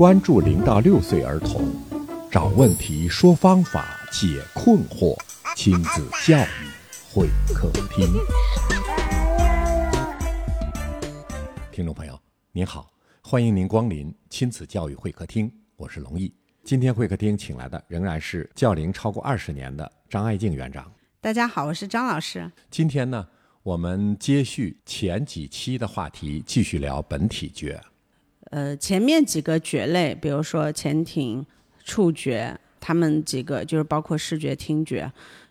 [0.00, 1.62] 关注零到六岁儿童，
[2.30, 5.14] 找问题，说方法，解困惑，
[5.54, 6.70] 亲子教育
[7.12, 8.06] 会客厅。
[11.70, 12.18] 听众朋友，
[12.50, 12.90] 您好，
[13.20, 16.34] 欢迎您光临亲子教育会客厅，我是龙毅。
[16.64, 20.90] 今天会客厅请来的仍然是教龄超过二十年的张爱静园长。
[21.20, 22.50] 大家好，我是张老师。
[22.70, 23.28] 今天呢，
[23.62, 27.78] 我们接续前几期的话题，继续聊本体觉。
[28.50, 31.44] 呃，前面几个觉类，比如说前庭、
[31.84, 35.10] 触觉，他们几个就是包括视觉、听觉，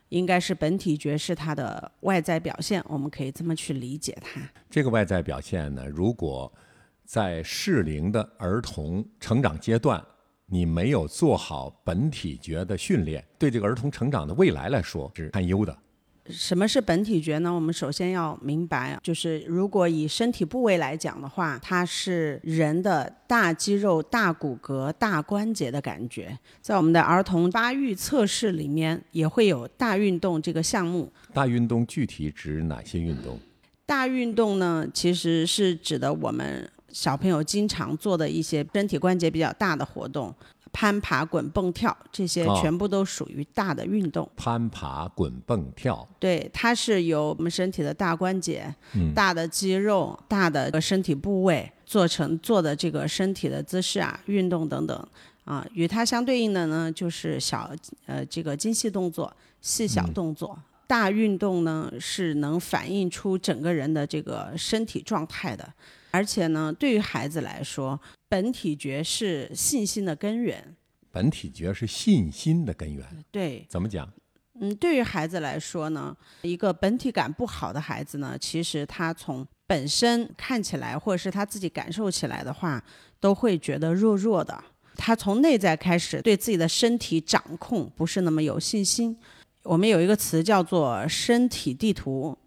[0.09, 4.41] 应该是本体觉是它的外在表现，我们可以这么去理解它。
[4.70, 6.52] 这个外在表现呢，如果
[7.05, 10.04] 在适龄的儿童成长阶段，
[10.45, 15.77] 你没有做好本体觉的训练，对这个儿童成长的未来来说是堪忧的。
[16.29, 17.53] 什么是本体觉呢？
[17.53, 26.37] 我们首先要明白，就是如果以身体部位来讲的话，它是人的大肌肉、大骨骼、大关节的感觉。
[26.62, 31.12] 在我们的儿童发育测试里面，也会有大运动这个项目。
[31.34, 33.39] 大运动具体指哪些运动？
[33.85, 40.34] 大运动呢，其实是指的我们小朋友经常做的一些身体关节比较大的活动。
[40.71, 44.29] 攀爬、滚、蹦、跳，这些全部都属于大的运动。
[44.35, 48.73] 攀爬、滚、蹦、跳，对，它是由我们身体的大关节、
[49.13, 55.07] 大的肌肉、大的身体部位做成做的这个身体的姿势啊、运动等等
[55.45, 55.65] 啊。
[55.73, 57.71] 与它相对应的呢，就是小
[58.05, 60.57] 呃这个精细动作、细小动作。
[60.87, 65.72] 大运动呢是能反映出整个人的这个身体状态的。
[66.12, 70.75] 而且呢，对于孩子来说，本体觉是信心的根源。
[71.12, 73.06] 本体觉是信心的根源。
[73.31, 73.66] 对。
[73.69, 74.12] 怎么讲？
[74.62, 82.84] 嗯，对于孩子来说呢，一个本体感不好的孩子呢，其实他从本身看起来，或者是他自己感受起来的话，
[83.19, 84.62] 都会觉得弱弱的。
[84.96, 89.16] 他从内在开始对自己的身体掌控不是那么有信心。
[89.63, 92.38] 我们有一个词叫做身体地图。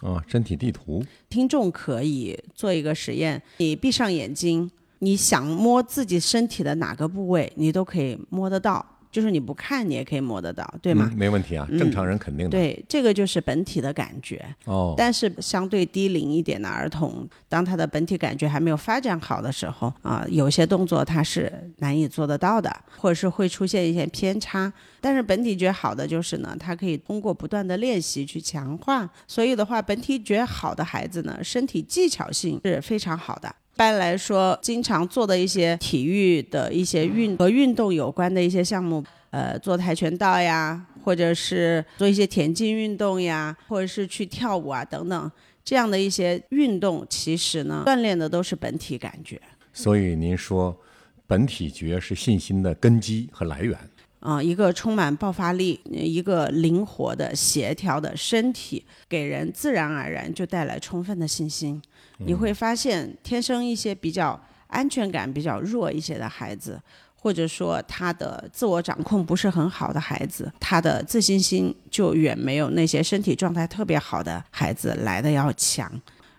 [0.00, 8.84] 啊，身体地图，听众可以做一个实验，你闭上眼睛，你想摸自己身体的哪个部位，你都可以摸得到。
[9.14, 11.08] 就是你不看，你也可以摸得到，对吗？
[11.16, 12.50] 没问题啊，正常人肯定的。
[12.50, 14.44] 对，这个就是本体的感觉。
[14.64, 14.92] 哦。
[14.96, 24.72] 但是相对低龄一点的儿童，当他的本体感觉还没有发展好的时候，啊，有些动作他是难以做得到的，或者是会出现一些偏差。
[25.00, 29.08] 但是本体觉好的就是呢，他可以通过不断的练习去强化。
[29.28, 33.54] 所以的话，本体觉好的孩子呢，身体技巧性是非常好的。
[33.74, 45.32] 一般来说，经常做的一些体育的一些运和运动有关的一些项目，呃，做跆拳道呀，或者是做一些田径运动呀，或者是去跳舞啊等等，
[45.64, 49.42] 这样的一些运动，其实呢，锻炼的都是本体感觉。
[49.72, 50.80] 所以您说，
[51.26, 53.76] 本体觉是信心的根基和来源。
[54.20, 61.82] 啊，一个充满爆发力、一个灵活的、协调的身体，给人自然而然就带来充分的信心。
[62.18, 66.80] 你会发现，天生一些比较安全感比较弱一些的孩子，
[67.14, 75.90] 或者说他的自我掌控不是很好的孩子，他的自信心就远没有那些身体状态特别好的孩子来的要强。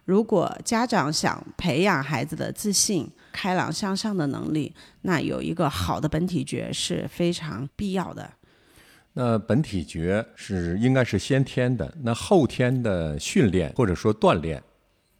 [0.05, 4.71] 如果家长想培养孩子的自信、开朗向上的能力，
[5.01, 8.29] 那有一个好的本体觉是非常必要的。
[9.13, 14.61] 那本体觉是应该是先天的，那后天的训练或者说锻炼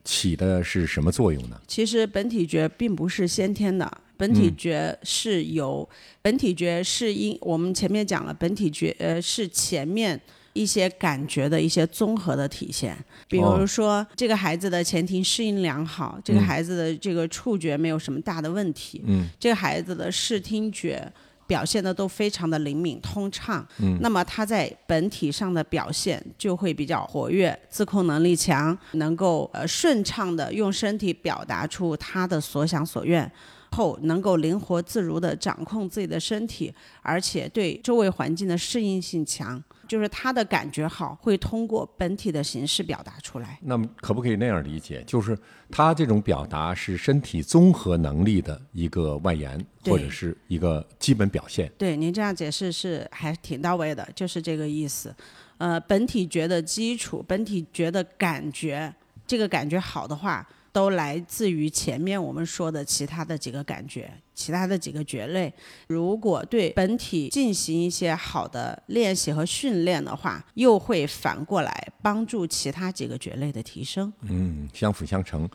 [0.06, 1.60] 起的是什么作用呢？
[1.68, 5.88] 其实本体觉并不是先天的，本体觉是由
[6.22, 10.22] 本体觉是因我们前面讲了，本体觉呃是前面。
[10.58, 21.12] 一些感觉的一些综合的体现，比如说这个孩子的前庭适应良好，这个孩子的这个触觉没有什么大的问题，嗯，这个孩子的视听觉
[21.48, 33.32] 表现的都非常的灵敏通畅，嗯，那么他在本体上的表现就会比较活跃，自控能力强，能够呃顺畅的用身体表达出他的所想所愿，
[33.72, 39.62] 后能够灵活自如的掌控自己的身体，而且对周围环境的适应性强。
[39.88, 43.60] 就是他的感觉好，会通过本体的形式表达出来。
[43.62, 45.04] 那么，可不可以那样理解？
[45.06, 45.38] 就是
[45.72, 51.72] 他这种表达是身体综合能力的一个外延，或者是一个基本表现。
[51.78, 55.16] 对，您这样解释是还挺到位的，就是这个意思。
[55.58, 58.94] 呃，本体觉的基础，本体觉的感觉，
[59.26, 60.48] 这个感觉好的话。
[60.76, 65.52] 都来自于前面我们说的其他的几个感觉，其他的几个蕨类。
[65.88, 74.12] 如果对本体进行一些好的练习和训练的话，又会反过来帮助其他几个蕨类的提升。
[74.22, 75.50] 嗯，相辅相成。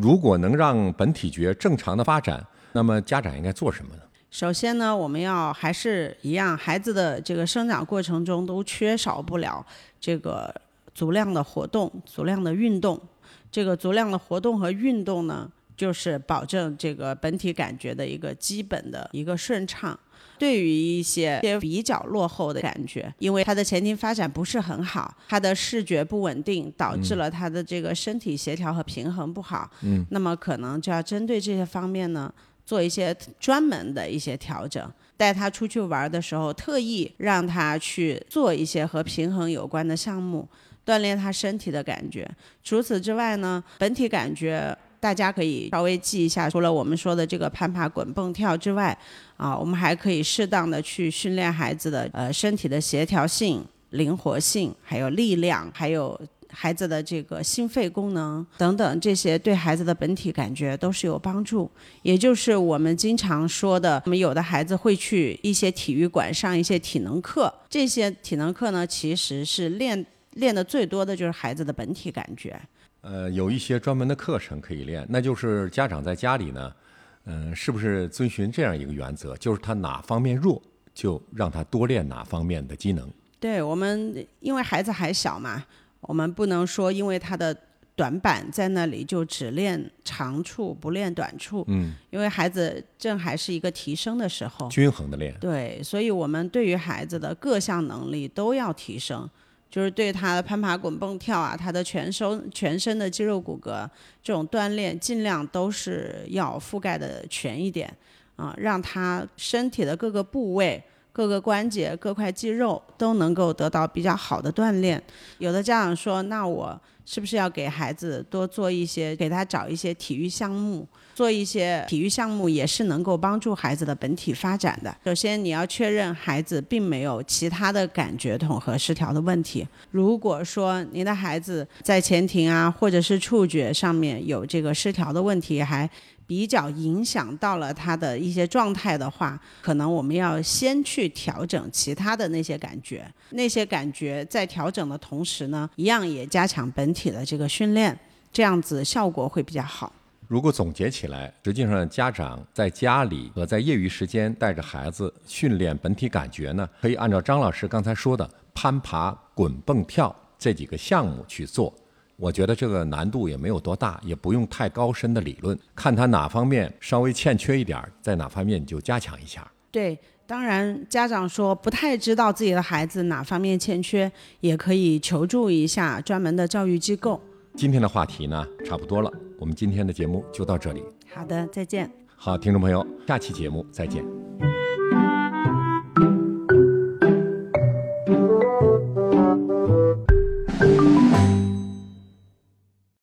[0.00, 4.02] 如果能让本体觉正常的发展，那么家长应该做什么呢？
[4.30, 9.64] 首先呢，我们要还是一样，孩子的这个生长过程中都缺少不了
[10.00, 10.54] 这个
[10.94, 13.00] 足量的活动、足量的运动。
[13.50, 19.98] 这个足量的活动和运动呢，就是保证这个本体感觉的一个基本的一个顺畅。
[20.38, 29.70] 对于一些比较落后的感觉，因为他的前庭发展不是很好，他的视觉不稳定，导致了他的这个身体协调和平衡不好。
[29.82, 32.30] 嗯，那么可能就要针对这些方面呢。
[32.64, 40.46] 做一些专门的一些调整，带他出去玩的时候，特意让他去做一些和平衡有关的项目，
[40.84, 42.30] 锻炼他身体的感觉。
[42.62, 48.96] 除此之外呢，本体感觉大家可以稍微记一下，除了我们说的这个攀爬、滚蹦跳之外，
[49.36, 56.20] 啊，我们还可以适当的去训练孩子的呃身体的协调性、灵活性，还有力量，还有。
[56.50, 61.70] 孩子的这个心肺功能等等，这些对孩子的本体感觉都是有帮助。
[62.00, 70.06] 也就是我们经常说的，我们有的孩子会去一些体育馆上一些体能课，这些体能课呢，其实是练
[70.36, 72.58] 练的最多的就是孩子的本体感觉。
[73.00, 76.72] 呃，有一些专门的课程可以练，那就是家长在家里呢，
[77.24, 80.60] 嗯，是不是遵循这样一个原则，就是他哪方面弱，
[80.92, 83.08] 就让他多练哪方面的机能？
[83.40, 85.64] 对我们，因为孩子还小嘛。
[86.00, 87.56] 我们不能说，因为他的
[87.96, 91.64] 短板在那里就只练长处不练短处。
[91.66, 95.36] 嗯，因为孩子正还是一个提升的时候，均衡的练。
[95.40, 99.28] 对，所以我们对于孩子的各项能力都要提升，
[99.70, 103.88] 就是对他的攀爬、滚蹦、跳啊，他的全身全身的肌肉骨骼
[104.22, 107.92] 这种锻炼，尽量都是要覆盖的全一点
[108.36, 110.82] 啊，让他身体的各个部位。
[111.10, 115.02] 各个关节、各块肌肉都能够得到比较好的锻炼。
[115.38, 120.86] 有的家长说：“那我是不是要给孩子多做一些，给他找一些体育项目？
[121.14, 124.94] 做一些体育项目也是能够帮助孩子的本体发展的。
[125.06, 129.66] 首先，你要确认孩子并没有其他的感觉统合失调的问题。
[129.90, 135.88] 如果说您的孩子在前庭啊，或者是触觉上面有这个失调的问题，还
[136.24, 147.96] 比较影响到了他的一些状态的话，可能我们要先去调整其他的那些感觉，那些感觉在调整的同时呢，一样也加强本体的这个训练，
[148.32, 149.92] 这样子效果会比较好。
[150.26, 161.72] 如果总结起来，实际上家长在家里和在业余时间带着孩子训练本体感觉呢，可以按照张老师刚才说的攀爬、滚蹦、跳这几个项目去做。
[162.16, 169.48] 我觉得这个难度也没有多大，也不用太高深的理论，看他哪方面稍微欠缺一点，在哪方面你就加强一下。
[169.70, 169.96] 对，
[170.28, 177.18] 当然家长说不太知道自己的孩子哪方面欠缺，也可以求助一下专门的教育机构。
[177.56, 180.82] 今天的话题呢，差不多了，我们今天的节目就到这里。
[181.14, 181.90] 好的，再见。
[182.14, 184.04] 好，听众朋友，下期节目再见。